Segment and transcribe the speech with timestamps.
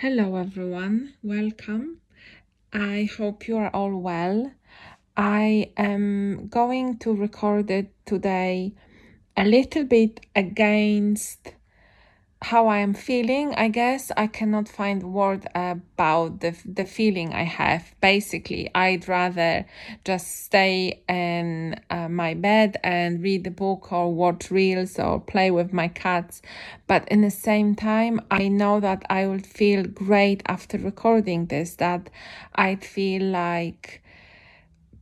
[0.00, 1.14] Hello, everyone.
[1.22, 2.02] Welcome.
[2.70, 4.52] I hope you are all well.
[5.16, 8.74] I am going to record it today
[9.38, 11.54] a little bit against
[12.42, 13.54] how I am feeling.
[13.56, 17.94] I guess I cannot find word about the the feeling I have.
[18.00, 19.66] Basically, I'd rather
[20.04, 25.50] just stay in uh, my bed and read a book or watch reels or play
[25.50, 26.42] with my cats.
[26.86, 31.76] But in the same time, I know that I will feel great after recording this.
[31.76, 32.10] That
[32.54, 34.02] I'd feel like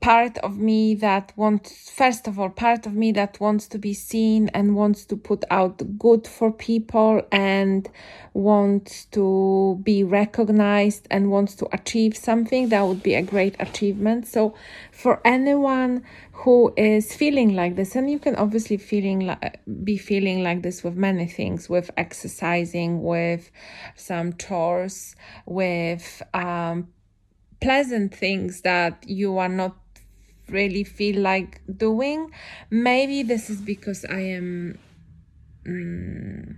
[0.05, 3.95] part of me that wants first of all part of me that wants to be
[3.95, 7.89] seen and wants to put out good for people and
[8.35, 14.27] wants to be recognized and wants to achieve something that would be a great achievement.
[14.27, 14.55] So
[14.93, 20.43] for anyone who is feeling like this and you can obviously feeling like, be feeling
[20.43, 23.51] like this with many things with exercising with
[23.97, 26.89] some chores with um
[27.63, 29.75] pleasant things that you are not
[30.49, 32.31] really feel like doing.
[32.71, 34.79] Maybe this is because I am.
[35.67, 36.57] Um,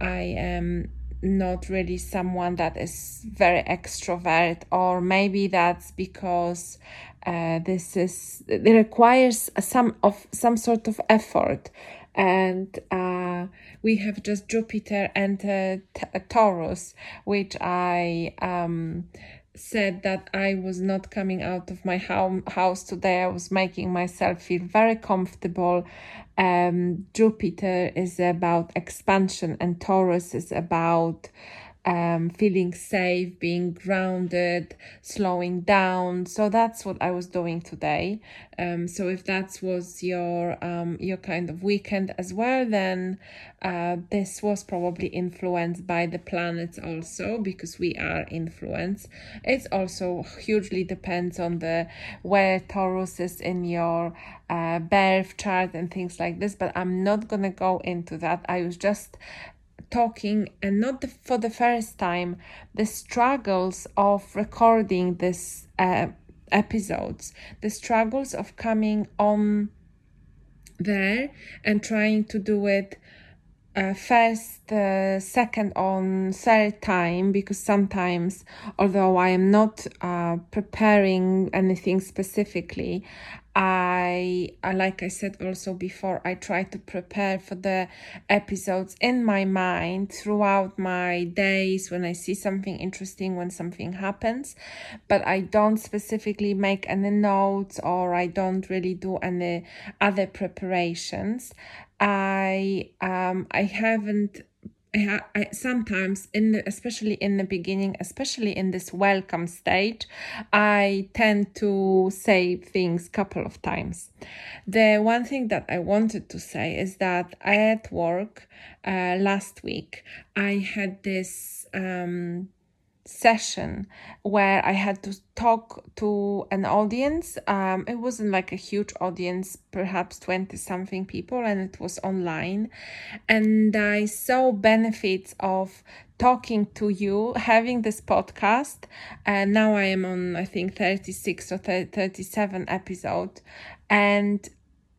[0.00, 0.90] I am
[1.22, 6.78] not really someone that is very extrovert, or maybe that's because
[7.24, 11.70] uh, this is it requires some of some sort of effort,
[12.14, 13.46] and uh,
[13.82, 19.08] we have just Jupiter and uh, Taurus, which I um
[19.56, 23.22] said that I was not coming out of my home, house today.
[23.22, 25.84] I was making myself feel very comfortable.
[26.38, 31.28] Um, Jupiter is about expansion, and Taurus is about
[31.86, 36.26] um, feeling safe, being grounded, slowing down.
[36.26, 38.20] So that's what I was doing today.
[38.58, 43.18] Um, so if that was your um, your kind of weekend as well, then
[43.62, 49.08] uh, this was probably influenced by the planets also because we are influenced.
[49.44, 51.86] It also hugely depends on the
[52.22, 54.12] where Taurus is in your
[54.50, 56.54] uh, birth chart and things like this.
[56.56, 58.44] But I'm not gonna go into that.
[58.48, 59.16] I was just
[59.90, 62.36] talking and not the, for the first time
[62.74, 66.08] the struggles of recording this uh,
[66.52, 67.32] episodes.
[67.62, 69.70] The struggles of coming on
[70.78, 71.30] there
[71.64, 72.98] and trying to do it
[73.74, 78.42] uh, first, uh, second, on third time because sometimes,
[78.78, 83.04] although I am not uh, preparing anything specifically,
[83.58, 87.88] I, like I said also before, I try to prepare for the
[88.28, 94.56] episodes in my mind throughout my days when I see something interesting, when something happens,
[95.08, 99.64] but I don't specifically make any notes or I don't really do any
[100.02, 101.54] other preparations.
[101.98, 104.42] I um I haven't
[104.96, 110.06] I, I, sometimes in the, especially in the beginning especially in this welcome stage
[110.52, 114.10] i tend to say things couple of times.
[114.66, 118.48] The one thing that i wanted to say is that at work
[118.86, 122.48] uh, last week i had this um
[123.06, 123.86] session
[124.22, 127.38] where I had to talk to an audience.
[127.46, 132.70] Um, it wasn't like a huge audience, perhaps 20 something people, and it was online.
[133.28, 135.82] And I saw benefits of
[136.18, 138.84] talking to you, having this podcast.
[139.24, 143.40] And now I am on, I think, 36 or 37 episode.
[143.88, 144.48] And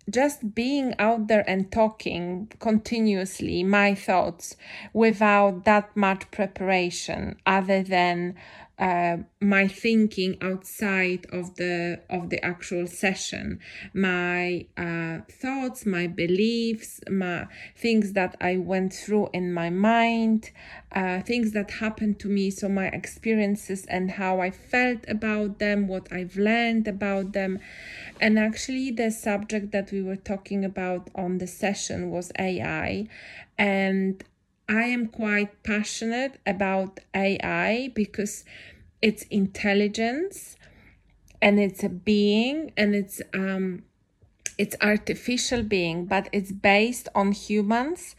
[0.10, 4.56] just being out there and talking continuously my thoughts
[4.94, 8.36] without that much preparation other than
[8.80, 13.60] uh, my thinking outside of the of the actual session.
[13.94, 20.52] My uh, thoughts my beliefs my things that i went through in my mind
[20.92, 25.88] uh, things that happened to me so my experiences and how i felt about them
[25.88, 27.60] what i've learned about them.
[28.20, 33.08] And actually the subject that we were talking about on the session was ai
[33.58, 34.24] and
[34.70, 38.44] I am quite passionate about AI because
[39.02, 40.58] it's intelligence
[41.42, 43.84] and it's a being and it's um
[44.58, 48.16] it's artificial being but it's based on humans.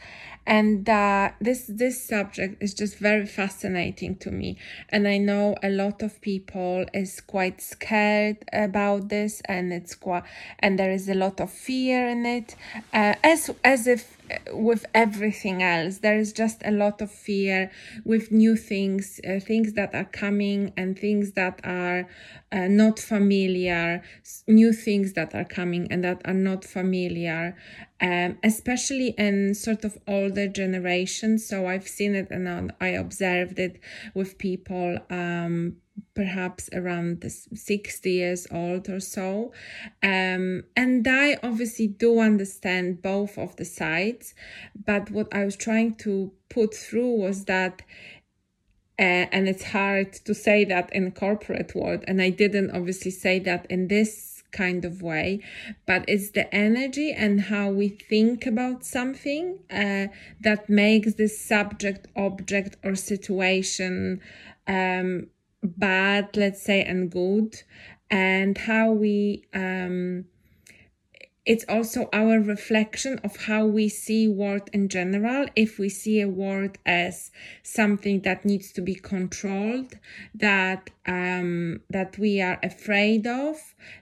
[0.46, 4.56] And uh, this this subject is just very fascinating to me.
[4.88, 10.22] And i know a lot of people is quite scared about this and it's quite
[10.60, 12.56] and there is a lot of fear in it
[12.94, 14.17] uh, as as if
[14.52, 15.98] with everything else.
[15.98, 17.70] There is just a lot of fear
[18.04, 22.08] with new things uh, things that are coming and things that are
[22.50, 24.02] uh, not familiar
[24.46, 27.56] new things that are coming and that are not familiar
[28.00, 31.46] um, especially in sort of older generations.
[31.46, 33.80] So i've seen it and i observed it
[34.14, 35.76] with people um,
[36.14, 39.52] perhaps around 60 years old or so.
[40.02, 44.34] Um, and I obviously do understand both of the sides,
[44.84, 47.82] but what I was trying to put through was that.
[49.00, 53.38] Uh, and it's hard to say that in corporate world and i didn't obviously say
[53.38, 55.40] that in this kind of way
[55.86, 60.08] but it's the energy and how we think about something uh,
[60.40, 64.20] that makes this subject object or situation
[64.66, 65.28] um,
[65.62, 67.62] bad, let's say, and good,
[68.10, 70.24] and how we um,
[71.48, 75.46] it's also our reflection of how we see word in general.
[75.56, 77.30] If we see a word as
[77.62, 79.94] something that needs to be controlled
[80.34, 83.56] that um, that we are afraid of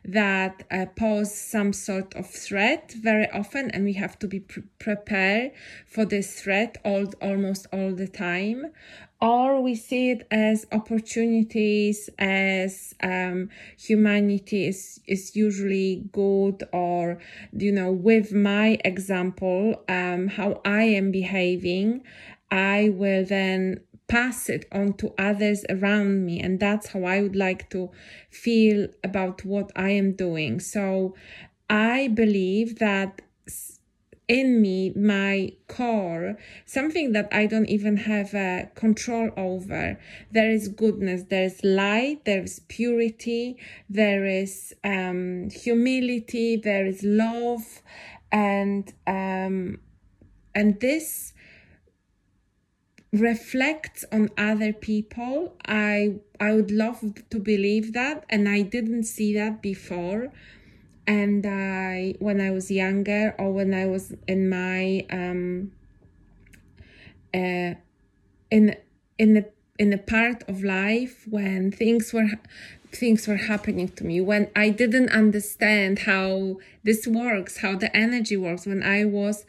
[0.05, 4.65] that uh, pose some sort of threat very often and we have to be pre-
[4.79, 5.53] prepared
[5.87, 8.73] for this threat all almost all the time.
[9.19, 13.49] Or we see it as opportunities as um,
[13.79, 17.19] humanity is, is usually good or
[17.53, 22.03] you know with my example um, how i am behaving
[22.51, 27.37] i will then pass it on to others around me and that's how i would
[27.37, 27.91] like to
[28.31, 31.15] feel about what i am doing so
[31.69, 33.21] i believe that
[34.29, 39.99] in me, my core, something that I don't even have uh, control over.
[40.33, 43.57] There is goodness, there is light, there is purity,
[43.89, 47.83] there is um, humility, there is love,
[48.33, 49.79] and um,
[50.55, 51.33] and this
[53.21, 55.55] reflects on other people.
[55.67, 60.33] I I would love to believe that, and I didn't see that before
[61.07, 65.73] and I when I was younger or when I was in my um
[67.33, 67.75] uh
[68.51, 68.77] in
[69.19, 69.49] in the
[69.79, 72.29] in a part of life when things were
[72.91, 78.37] things were happening to me when I didn't understand how this works how the energy
[78.37, 79.45] works when I was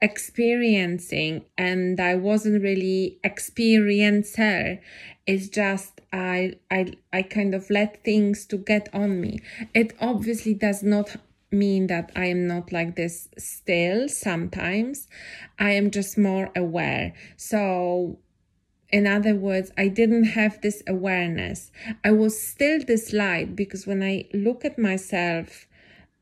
[0.00, 4.78] experiencing and I wasn't really experiencer
[5.28, 9.40] it's just I I I kind of let things to get on me.
[9.74, 11.16] It obviously does not
[11.50, 15.06] mean that I am not like this still sometimes.
[15.58, 17.12] I am just more aware.
[17.36, 18.18] So
[18.90, 21.70] in other words, I didn't have this awareness.
[22.02, 25.66] I was still this light because when I look at myself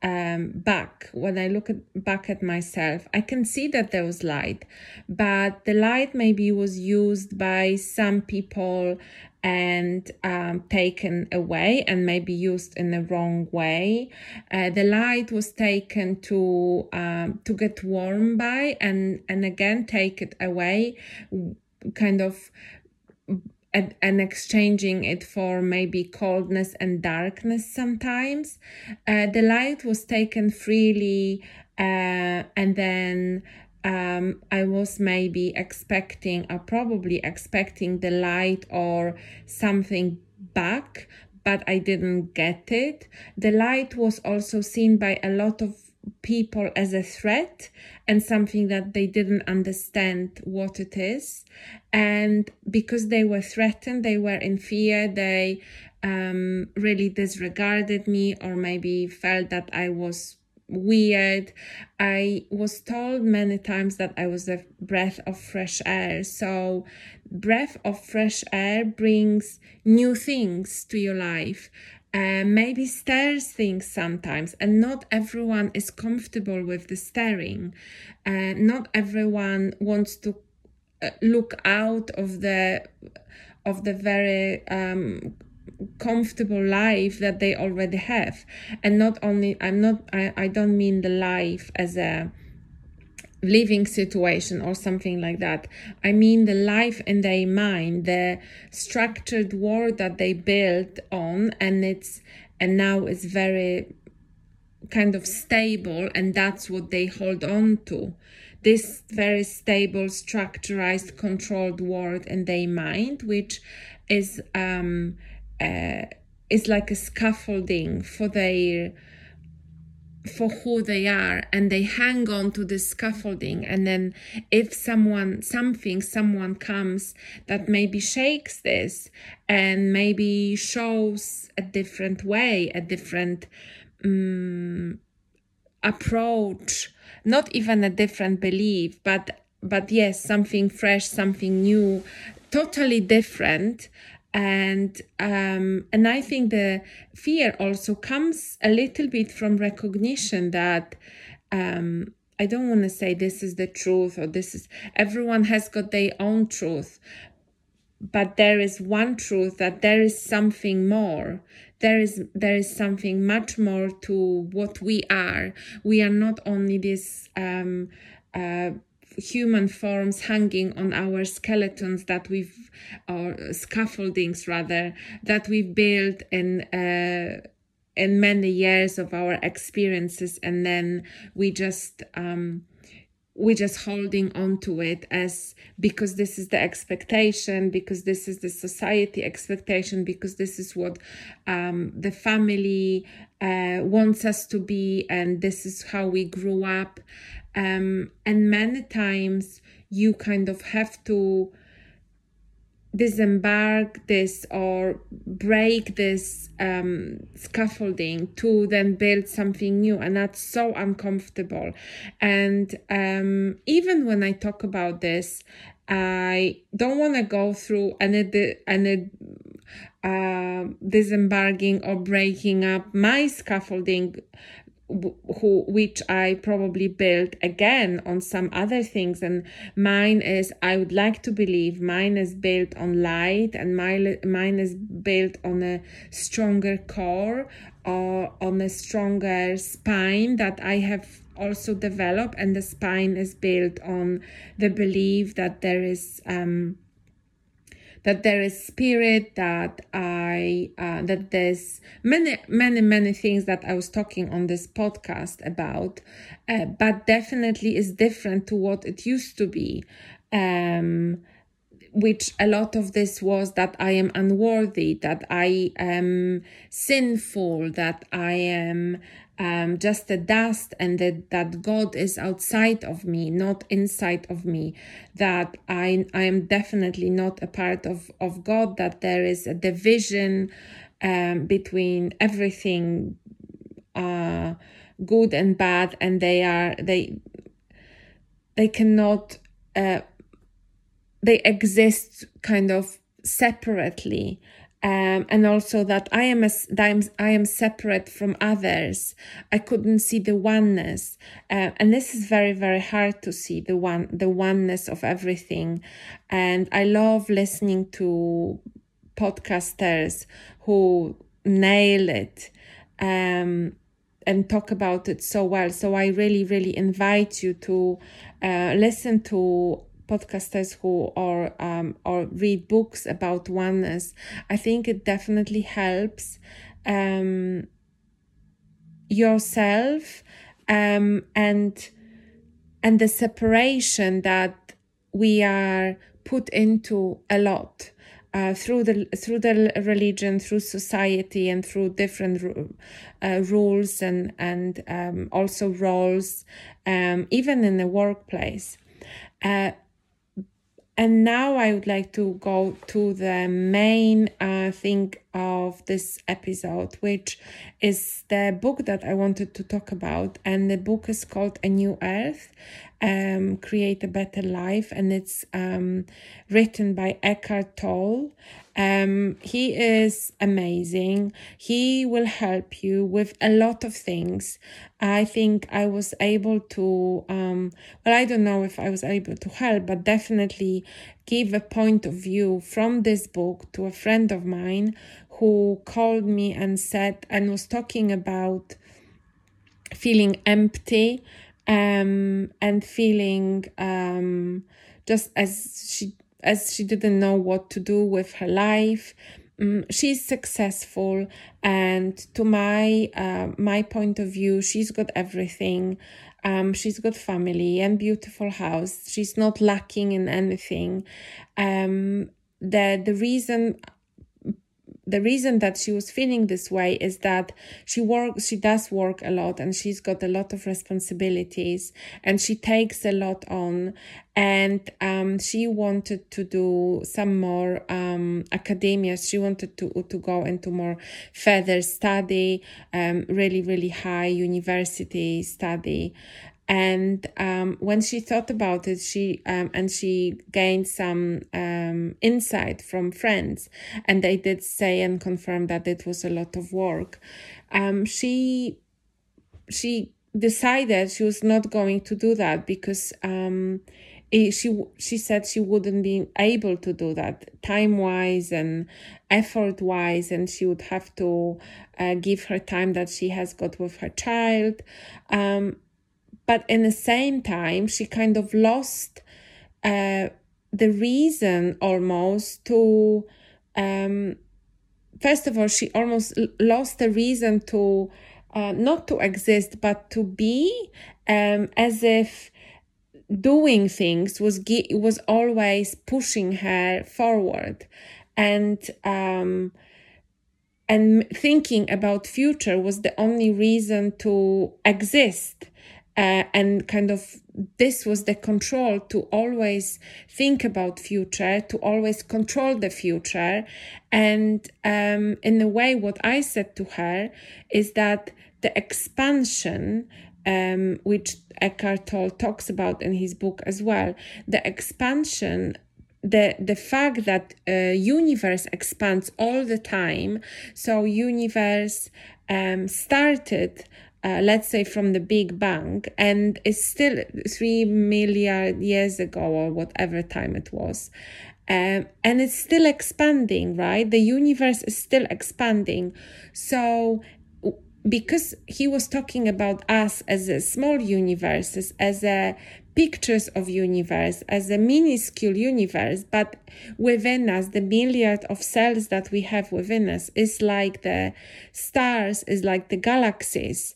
[0.06, 4.22] um, back, when I look at, back at myself, I can see that there was
[4.22, 4.64] light,
[5.08, 8.98] but the light maybe was used by some people
[9.42, 14.10] and um, taken away and maybe used in the wrong way.
[14.52, 20.22] Uh, the light was taken to um, to get warm by and and again take
[20.22, 20.96] it away,
[21.94, 22.50] kind of
[23.76, 28.58] and, and exchanging it for maybe coldness and darkness sometimes.
[29.06, 31.44] Uh, the light was taken freely
[31.78, 33.42] uh, and then
[33.84, 39.14] um, I was maybe expecting or probably expecting the light or
[39.44, 40.20] something
[40.54, 41.06] back,
[41.44, 43.08] but I didn't get it.
[43.36, 45.85] The light was also seen by a lot of
[46.22, 47.70] people as a threat
[48.06, 51.44] and something that they didn't understand what it is.
[51.92, 55.60] And because they were threatened they were in fear they
[56.02, 60.36] um, really disregarded me or maybe felt that i was
[60.68, 61.52] weird.
[62.00, 66.24] I was told many times that i was a breath of fresh air.
[66.24, 66.84] So
[67.30, 71.70] breath of fresh air brings new things to your life
[72.14, 77.74] uh, maybe stares things sometimes, and not everyone is comfortable with the staring.
[78.24, 80.36] Uh, not everyone wants to
[81.02, 82.82] uh, look out of the
[83.64, 85.34] of the very um,
[85.98, 88.46] comfortable life that they already have,
[88.82, 92.32] and not only I'm not I, I don't mean the life as a
[93.46, 95.66] living situation or something like that.
[96.04, 98.38] I mean the life in their mind, the
[98.70, 102.20] structured world that they built on, and it's
[102.60, 103.94] and now it's very
[104.90, 108.14] kind of stable, and that's what they hold on to.
[108.62, 113.60] This very stable, structurized, controlled world in their mind, which
[114.08, 115.16] is um
[115.60, 116.06] uh,
[116.50, 118.92] is like a scaffolding for their
[120.26, 123.64] for who they are and they hang on to the scaffolding.
[123.64, 124.14] And then
[124.50, 127.14] if someone something someone comes
[127.46, 129.10] that maybe shakes this
[129.48, 133.46] and maybe shows a different way a different
[134.04, 134.98] um,
[135.82, 136.92] approach
[137.24, 142.02] not even a different belief but but yes something fresh something new
[142.50, 143.88] totally different
[144.36, 146.82] and um, and I think the
[147.14, 150.94] fear also comes a little bit from recognition that
[151.50, 155.70] um, I don't want to say this is the truth or this is everyone has
[155.70, 157.00] got their own truth,
[157.98, 161.40] but there is one truth that there is something more.
[161.80, 165.54] There is there is something much more to what we are.
[165.82, 167.88] We are not only this um,
[168.34, 168.72] uh,
[169.16, 172.70] human forms hanging on our skeletons that we've
[173.08, 177.40] or scaffoldings rather that we've built in uh,
[177.96, 180.38] in many years of our experiences.
[180.42, 181.04] And then
[181.34, 182.62] we just um
[183.38, 188.38] we just holding on to it as because this is the expectation because this is
[188.38, 190.98] the society expectation because this is what
[191.46, 193.04] um, the family
[193.40, 196.98] uh, wants us to be and this is how we grew up.
[197.54, 201.52] Um, and many times you kind of have to
[202.96, 210.72] disembark this or break this um, scaffolding to then build something new and that's so
[210.74, 211.72] uncomfortable.
[212.20, 215.42] And um, even when i talk about this
[215.88, 219.10] i don't want to go through any any
[220.04, 224.14] uh, disembarking or breaking up my scaffolding
[224.88, 229.22] who which I probably built again on some other things.
[229.22, 234.18] And mine is I would like to believe mine is built on light and mine
[234.24, 237.48] mine is built on a stronger core
[237.84, 242.36] or on a stronger spine that I have also developed.
[242.38, 244.20] And the spine is built on
[244.56, 246.78] the belief that there is um
[248.06, 253.74] that there is spirit that i uh, that there's many many many things that i
[253.74, 256.00] was talking on this podcast about
[256.48, 259.84] uh, but definitely is different to what it used to be
[260.32, 261.18] um,
[261.92, 268.04] which a lot of this was that I am unworthy, that I am sinful, that
[268.12, 269.00] I am
[269.38, 274.44] um, just a dust and that, that God is outside of me, not inside of
[274.44, 274.74] me,
[275.14, 279.54] that I, I am definitely not a part of, of God, that there is a
[279.54, 280.50] division
[281.02, 283.18] um, between everything
[283.94, 284.54] uh,
[285.04, 287.18] good and bad, and they are, they,
[288.56, 289.38] they cannot,
[289.74, 290.00] uh,
[291.22, 294.40] they exist kind of separately
[294.82, 296.50] um, and also that I am a,
[297.18, 299.14] I am separate from others.
[299.50, 301.18] I couldn't see the oneness,
[301.50, 305.82] uh, and this is very very hard to see the one the oneness of everything.
[306.30, 308.60] And I love listening to
[309.16, 310.26] podcasters
[310.60, 312.50] who nail it.
[312.98, 313.76] Um,
[314.26, 315.70] and talk about it so well.
[315.70, 317.98] So I really, really invite you to
[318.42, 324.14] uh, listen to podcasters who or um, or read books about oneness
[324.50, 326.38] i think it definitely helps
[326.86, 327.66] um,
[329.08, 330.22] yourself
[330.68, 331.90] um, and
[332.82, 334.74] and the separation that
[335.12, 337.90] we are put into a lot
[338.36, 342.76] uh, through the through the religion, through society, and through different
[343.22, 346.44] uh, rules and and um, also roles,
[346.84, 348.76] um, even in the workplace.
[349.42, 349.70] Uh,
[350.96, 356.94] and now I would like to go to the main uh, thing of this episode,
[357.00, 357.38] which
[357.82, 360.38] is the book that I wanted to talk about.
[360.44, 362.50] And the book is called A New Earth
[363.02, 364.90] um, Create a Better Life.
[364.90, 366.06] And it's um,
[366.48, 368.30] written by Eckhart Tolle.
[368.76, 371.32] Um, he is amazing.
[371.56, 374.58] He will help you with a lot of things.
[375.00, 377.72] I think I was able to, um,
[378.04, 380.84] well, I don't know if I was able to help, but definitely
[381.24, 384.94] give a point of view from this book to a friend of mine
[385.30, 388.74] who called me and said, and was talking about
[389.94, 391.22] feeling empty
[391.66, 394.64] um, and feeling um,
[395.06, 399.14] just as she as she didn't know what to do with her life.
[399.60, 401.26] Um, she's successful,
[401.62, 405.98] and to my uh, my point of view, she's got everything.
[406.44, 409.08] Um, she's got family and beautiful house.
[409.08, 411.04] She's not lacking in anything.
[411.56, 413.80] Um, the the reason
[415.06, 417.52] the reason that she was feeling this way is that
[417.84, 421.92] she works she does work a lot and she's got a lot of responsibilities
[422.24, 423.94] and she takes a lot on.
[424.38, 429.16] And um, she wanted to do some more um, academia.
[429.16, 430.98] She wanted to to go into more
[431.32, 436.12] further study um, really really high university study
[436.68, 442.82] and um, when she thought about it she um, and she gained some um, insight
[442.82, 443.68] from friends
[444.06, 447.20] and they did say and confirm that it was a lot of work.
[447.70, 448.78] Um, she
[449.70, 453.80] she decided she was not going to do that because um,
[454.32, 458.86] she she said she wouldn't be able to do that time wise and
[459.30, 461.58] effort wise and she would have to
[461.98, 464.82] uh, give her time that she has got with her child.
[465.30, 465.76] Um,
[466.46, 469.22] but in the same time she kind of lost
[469.84, 470.28] uh,
[470.72, 473.24] the reason almost to
[473.76, 474.36] um,
[475.20, 478.10] first of all she almost lost the reason to
[478.54, 480.90] uh, not to exist but to be
[481.28, 482.50] um, as if
[483.40, 484.60] doing things was
[484.90, 487.86] was always pushing her forward.
[488.36, 489.72] And um,
[490.88, 495.70] and thinking about future was the only reason to exist
[496.16, 497.36] uh, and kind of
[497.78, 503.66] this was the control to always think about future to always control the future.
[504.12, 507.30] And um, in a way what i said to her
[507.70, 508.30] is that
[508.62, 510.08] the expansion
[510.46, 514.14] um, which Eckhart Tolle talks about in his book as well,
[514.46, 515.76] the expansion
[516.22, 520.40] the the fact that uh, universe expands all the time.
[520.74, 522.10] So universe
[522.48, 523.84] um, started
[524.24, 529.72] uh, let's say from the Big Bang, and it's still three million years ago or
[529.72, 531.10] whatever time it was.
[531.68, 534.08] Um, and it's still expanding, right?
[534.08, 536.14] The universe is still expanding.
[536.52, 537.22] So,
[538.08, 542.56] because he was talking about us as a small universes, as a
[542.96, 546.56] pictures of universe as a minuscule universe but
[546.98, 551.32] within us the milliard of cells that we have within us is like the
[551.72, 553.94] stars is like the galaxies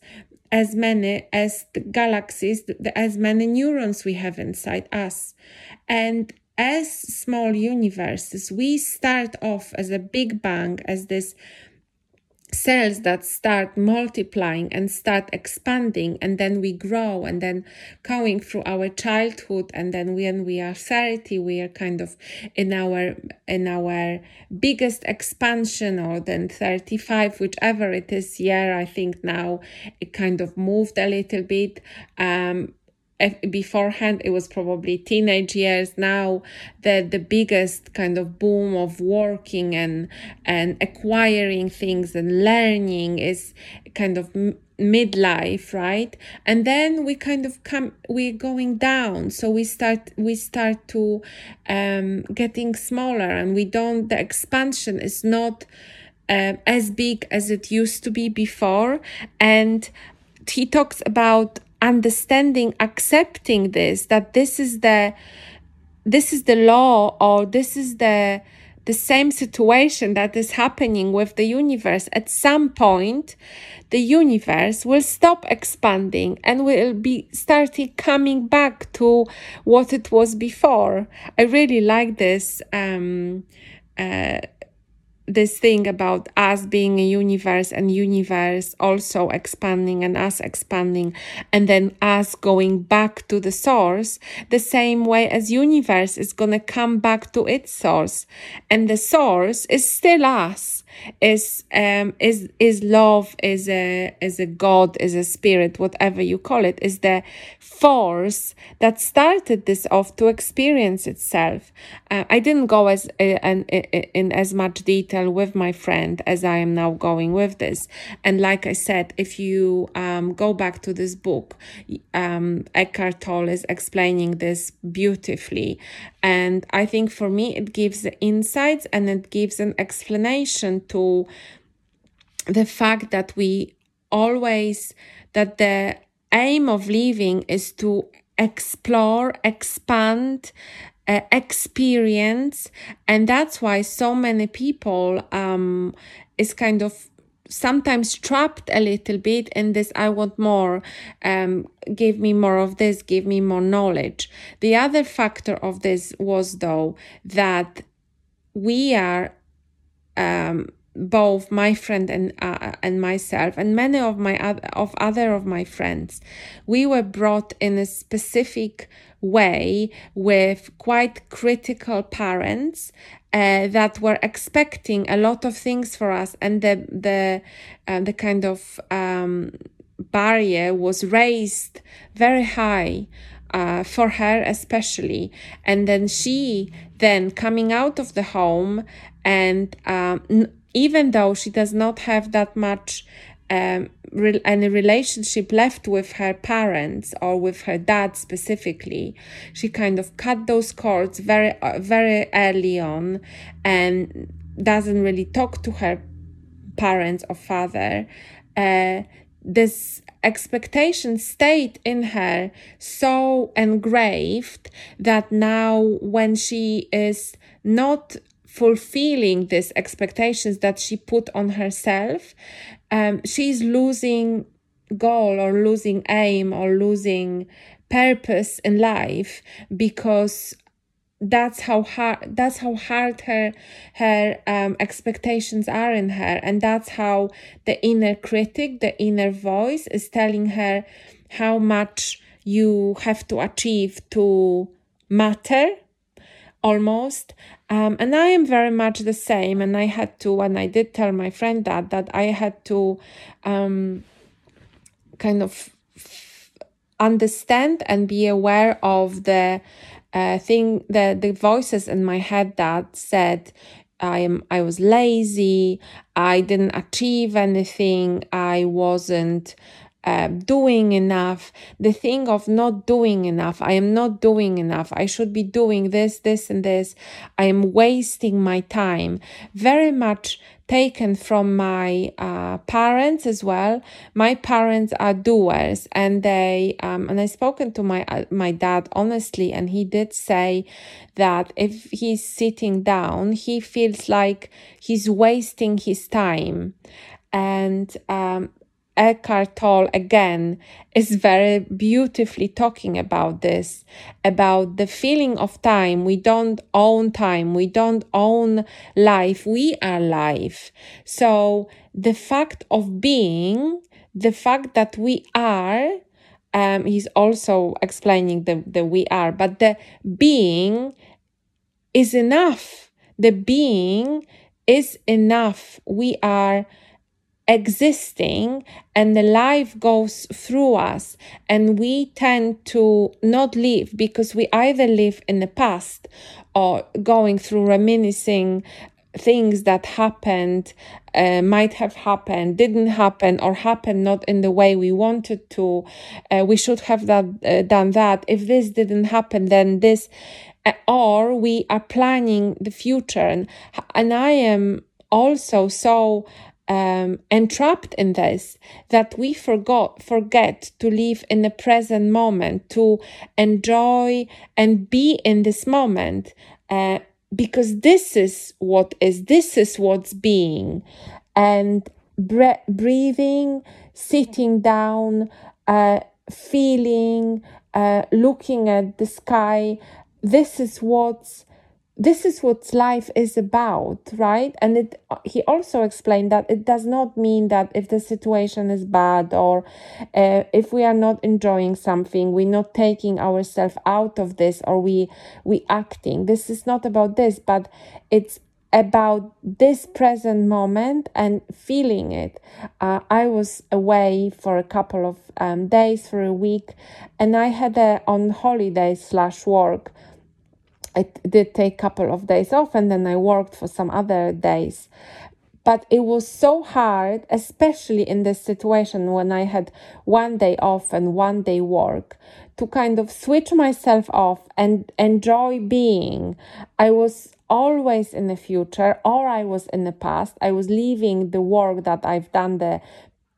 [0.53, 2.65] as many as the galaxies
[2.97, 5.35] as many neurons we have inside us.
[5.89, 11.35] And as small universes we start off as a big bang as this
[12.55, 17.65] cells that start multiplying and start expanding and then we grow and then
[18.03, 22.17] going through our childhood and then when we are 30 we are kind of
[22.55, 24.21] in our in our
[24.59, 29.61] biggest expansion or then 35 whichever it is year i think now
[30.01, 31.81] it kind of moved a little bit.
[32.19, 32.75] Um
[33.51, 35.97] beforehand it was probably teenage years.
[35.97, 36.43] Now
[36.83, 40.09] the the biggest kind of boom of working and
[40.45, 43.55] and acquiring things and learning is
[43.95, 44.31] kind of
[44.79, 46.17] midlife right?
[46.47, 49.31] And then we kind of come we're going down.
[49.31, 51.23] So we start we start to
[51.69, 55.67] um getting smaller and we don't the expansion is not
[56.31, 59.01] uh, as big as it used to be before.
[59.41, 59.91] And
[60.49, 65.15] he talks about understanding accepting this that this is the
[66.05, 68.41] this is the law or this is the
[68.87, 72.09] the same situation that is happening with the universe.
[72.13, 73.37] At some point
[73.91, 79.27] the universe will stop expanding and will be starting coming back to
[79.65, 81.07] what it was before.
[81.39, 83.45] I really like this um
[83.99, 84.41] uh
[85.35, 91.15] this thing about us being a universe and universe also expanding and us expanding
[91.53, 94.19] and then us going back to the source
[94.51, 98.27] the same way as universe is going to come back to its source.
[98.71, 100.83] And the source is still us
[101.21, 106.39] is um is is love is a is a god is a spirit whatever you
[106.39, 107.23] call it is the
[107.59, 111.73] force that started this off to experience itself.
[112.11, 116.45] Uh, i didn't go as uh, in, in as much detail with my friend as
[116.45, 117.89] i am now going with this.
[118.25, 121.57] And like i said if you um go back to this book
[122.15, 125.79] um eckhart tolle is explaining this beautifully.
[126.23, 131.27] And i think for me it gives the insights and it gives an explanation to
[132.47, 133.75] the fact that we
[134.11, 134.95] always
[135.33, 135.97] that the
[136.33, 140.53] aim of living is to explore expand
[141.07, 142.71] uh, experience.
[143.07, 145.95] And that's why so many people um
[146.39, 147.11] is kind of
[147.49, 150.81] sometimes trapped a little bit in this i want more
[151.25, 151.67] um
[151.97, 154.31] give me more of this give me more knowledge.
[154.61, 157.83] The other factor of this was though that
[158.55, 159.33] we are
[160.21, 164.35] um, both my friend and uh, and myself and many of my
[164.85, 166.21] of other of my friends
[166.67, 168.89] we were brought in a specific
[169.21, 172.93] way with quite critical parents
[173.33, 176.37] uh, that were expecting a lot of things for us.
[176.41, 177.43] And the the
[177.87, 179.53] uh, the kind of um,
[179.99, 181.81] barrier was raised
[182.15, 183.07] very high
[183.53, 185.31] uh, for her especially
[185.65, 188.85] and then she then coming out of the home
[189.25, 193.05] and um, n- even though she does not have that much
[193.51, 199.15] um, re- any relationship left with her parents or with her dad specifically,
[199.53, 203.21] she kind of cut those cords very uh, very early on,
[203.65, 204.33] and
[204.63, 206.01] doesn't really talk to her
[206.77, 208.07] parents or father.
[208.57, 209.03] Uh,
[209.43, 219.73] this expectation stayed in her so engraved that now when she is not fulfilling these
[219.77, 222.35] expectations that she put on herself,
[222.91, 224.45] um, she's losing
[224.97, 227.47] goal or losing aim or losing
[227.89, 229.43] purpose in life
[229.77, 230.55] because
[231.21, 233.53] that's how hard that's how hard her
[233.95, 237.29] her um, expectations are in her and that's how
[237.67, 240.85] the inner critic the inner voice is telling her
[241.33, 244.67] how much you have to achieve to
[245.11, 245.69] matter
[246.63, 247.35] almost
[247.71, 249.63] um, and I am very much the same.
[249.63, 252.99] And I had to, when I did tell my friend that, that I had to
[253.45, 254.03] um,
[255.19, 255.71] kind of
[256.99, 259.61] understand and be aware of the
[260.13, 263.53] uh, thing, the, the voices in my head that said,
[264.01, 265.79] I am I was lazy,
[266.17, 269.55] I didn't achieve anything, I wasn't
[270.05, 273.61] uh, doing enough, the thing of not doing enough.
[273.61, 274.93] I am not doing enough.
[274.97, 276.95] I should be doing this, this, and this.
[277.37, 279.21] I am wasting my time.
[279.55, 283.83] Very much taken from my uh, parents as well.
[284.15, 288.89] My parents are doers, and they um, and I spoken to my uh, my dad
[288.93, 290.65] honestly, and he did say
[291.17, 294.49] that if he's sitting down, he feels like
[294.81, 296.75] he's wasting his time,
[297.33, 298.51] and um,
[298.97, 300.59] Eckhart Tolle again
[300.95, 303.85] is very beautifully talking about this,
[304.25, 306.05] about the feeling of time.
[306.05, 307.55] We don't own time.
[307.55, 308.65] We don't own
[308.97, 309.47] life.
[309.47, 310.73] We are life.
[311.05, 313.81] So the fact of being,
[314.15, 315.91] the fact that we are,
[316.53, 319.77] um, he's also explaining the, the we are, but the
[320.17, 320.95] being
[321.95, 322.91] is enough.
[323.19, 324.27] The being
[324.67, 325.81] is enough.
[325.87, 326.67] We are
[327.51, 331.17] existing and the life goes through us
[331.49, 336.07] and we tend to not live because we either live in the past
[336.55, 338.63] or going through reminiscing
[339.19, 340.73] things that happened
[341.17, 345.85] uh, might have happened didn't happen or happened not in the way we wanted to.
[346.31, 348.25] Uh, we should have that uh, done that.
[348.29, 350.09] If this didn't happen then this
[350.65, 353.27] uh, or we are planning the future.
[353.27, 353.49] And
[353.97, 356.25] and i am also so
[356.71, 358.57] um, entrapped in this
[358.91, 363.01] that we forgot forget to live in the present moment to
[363.37, 364.25] enjoy
[364.57, 366.33] and be in this moment
[366.71, 367.01] uh,
[367.35, 370.83] because this is what is this is what's being.
[371.35, 375.29] And bre- breathing sitting down
[375.67, 377.43] uh, feeling
[377.75, 379.79] uh, looking at the sky
[380.23, 381.45] this is what's
[382.01, 386.87] this is what life is about right and it he also explained that it does
[386.87, 389.63] not mean that if the situation is bad or
[390.15, 394.81] uh, if we are not enjoying something we're not taking ourselves out of this or
[394.81, 395.09] we
[395.45, 397.69] we acting this is not about this but
[398.11, 398.41] it's
[398.73, 402.41] about this present moment and feeling it.
[402.81, 406.75] Uh, I was away for a couple of um, days, for a week,
[407.19, 409.93] and I had a on holiday slash work
[410.95, 414.33] I did take a couple of days off and then I worked for some other
[414.33, 414.89] days.
[415.63, 419.71] But it was so hard, especially in this situation when I had
[420.05, 422.17] one day off and one day work,
[422.57, 426.37] to kind of switch myself off and enjoy being.
[426.79, 430.37] I was always in the future or I was in the past.
[430.41, 432.81] I was leaving the work that I've done the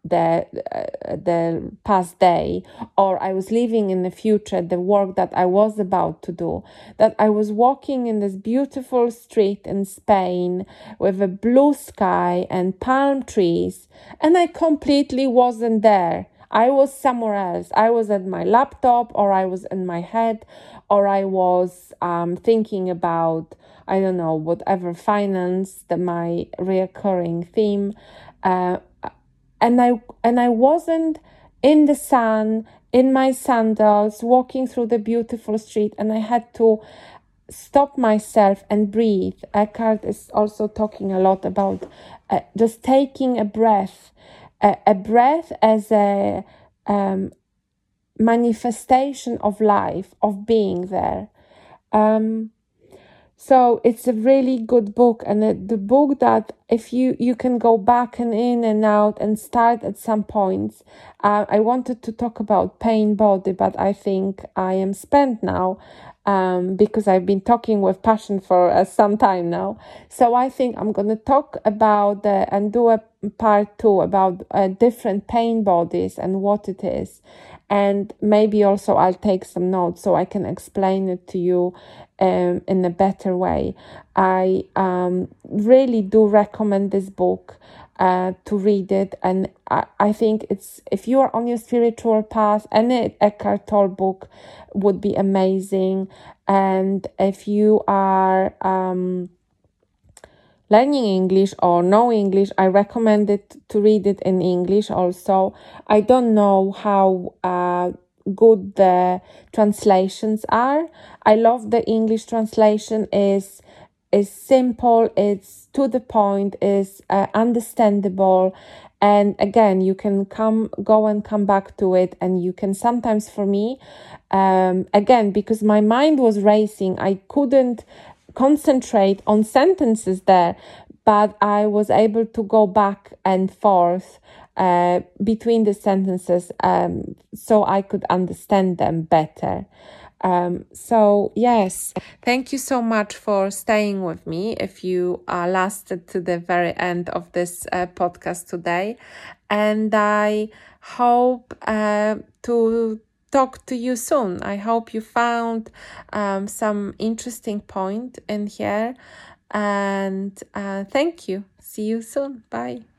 [0.05, 2.63] the uh, the past day
[2.99, 6.63] or i was living in the future the work that i was about to do
[6.99, 10.67] that i was walking in this beautiful street in spain
[10.99, 13.87] with a blue sky and palm trees
[14.21, 19.31] and i completely wasn't there i was somewhere else i was at my laptop or
[19.31, 20.45] i was in my head
[20.91, 23.55] or i was um, thinking about
[23.89, 27.95] I don't know, whatever finance, my reoccurring theme.
[28.43, 28.79] Uh,
[29.63, 31.21] and I and I wasn't
[31.63, 36.83] in the sun in my sandals walking through the beautiful street and I had to
[37.49, 39.41] stop myself and breathe.
[39.55, 41.89] Eckhart is also talking a lot about
[42.29, 44.11] uh, just taking a breath,
[44.61, 46.45] a breath as a
[46.87, 47.33] um,
[48.19, 51.29] manifestation of life, of being there.
[51.93, 52.51] Um,
[53.45, 57.77] so it's a really good book and the book that if you you can go
[57.77, 60.85] back and in and out and start at some points
[61.25, 65.77] uh, i wanted to talk about pain body but i think i am spent now
[66.25, 69.77] um, because i've been talking with passion for uh, some time now.
[70.09, 73.01] So i think i'm going to talk about the, and do a
[73.39, 77.21] part two about uh, different pain bodies and what it is
[77.73, 81.75] and maybe also I'll take some notes so I can explain it to you
[82.19, 83.75] um, in a better way.
[84.15, 87.57] I um, really do recommend this book
[87.99, 92.23] uh, to read it, and I, I think it's if you are on your spiritual
[92.23, 94.29] path, any Eckhart Tolle book
[94.75, 96.09] would be amazing,
[96.47, 99.31] and if you are um,
[100.73, 105.55] learning English or know English, I recommend it to read it in English also.
[105.87, 107.93] I don't know how uh,
[108.35, 109.21] good the
[109.53, 110.83] translations are.
[111.25, 113.61] I love the English translation is
[114.11, 118.55] is simple, it's to the point, is uh, understandable
[119.03, 123.29] and again you can come go and come back to it and you can sometimes
[123.29, 123.79] for me
[124.31, 127.85] um, again because my mind was racing i couldn't
[128.35, 130.57] concentrate on sentences there,
[131.05, 134.21] but I was able to go back and forth
[134.57, 139.67] uh, between the sentences um, so I could understand them better.
[140.23, 141.93] Um, so, yes,
[142.23, 146.77] thank you so much for staying with me if you uh, lasted to the very
[146.77, 148.97] end of this uh, podcast today.
[149.51, 150.49] And I
[150.81, 153.01] hope uh, to
[153.33, 154.43] talk to you soon.
[154.43, 155.71] I hope you found
[156.13, 158.95] um, some interesting point in here.
[159.51, 161.45] And uh, thank you.
[161.59, 162.45] See you soon.
[162.51, 162.92] Bye.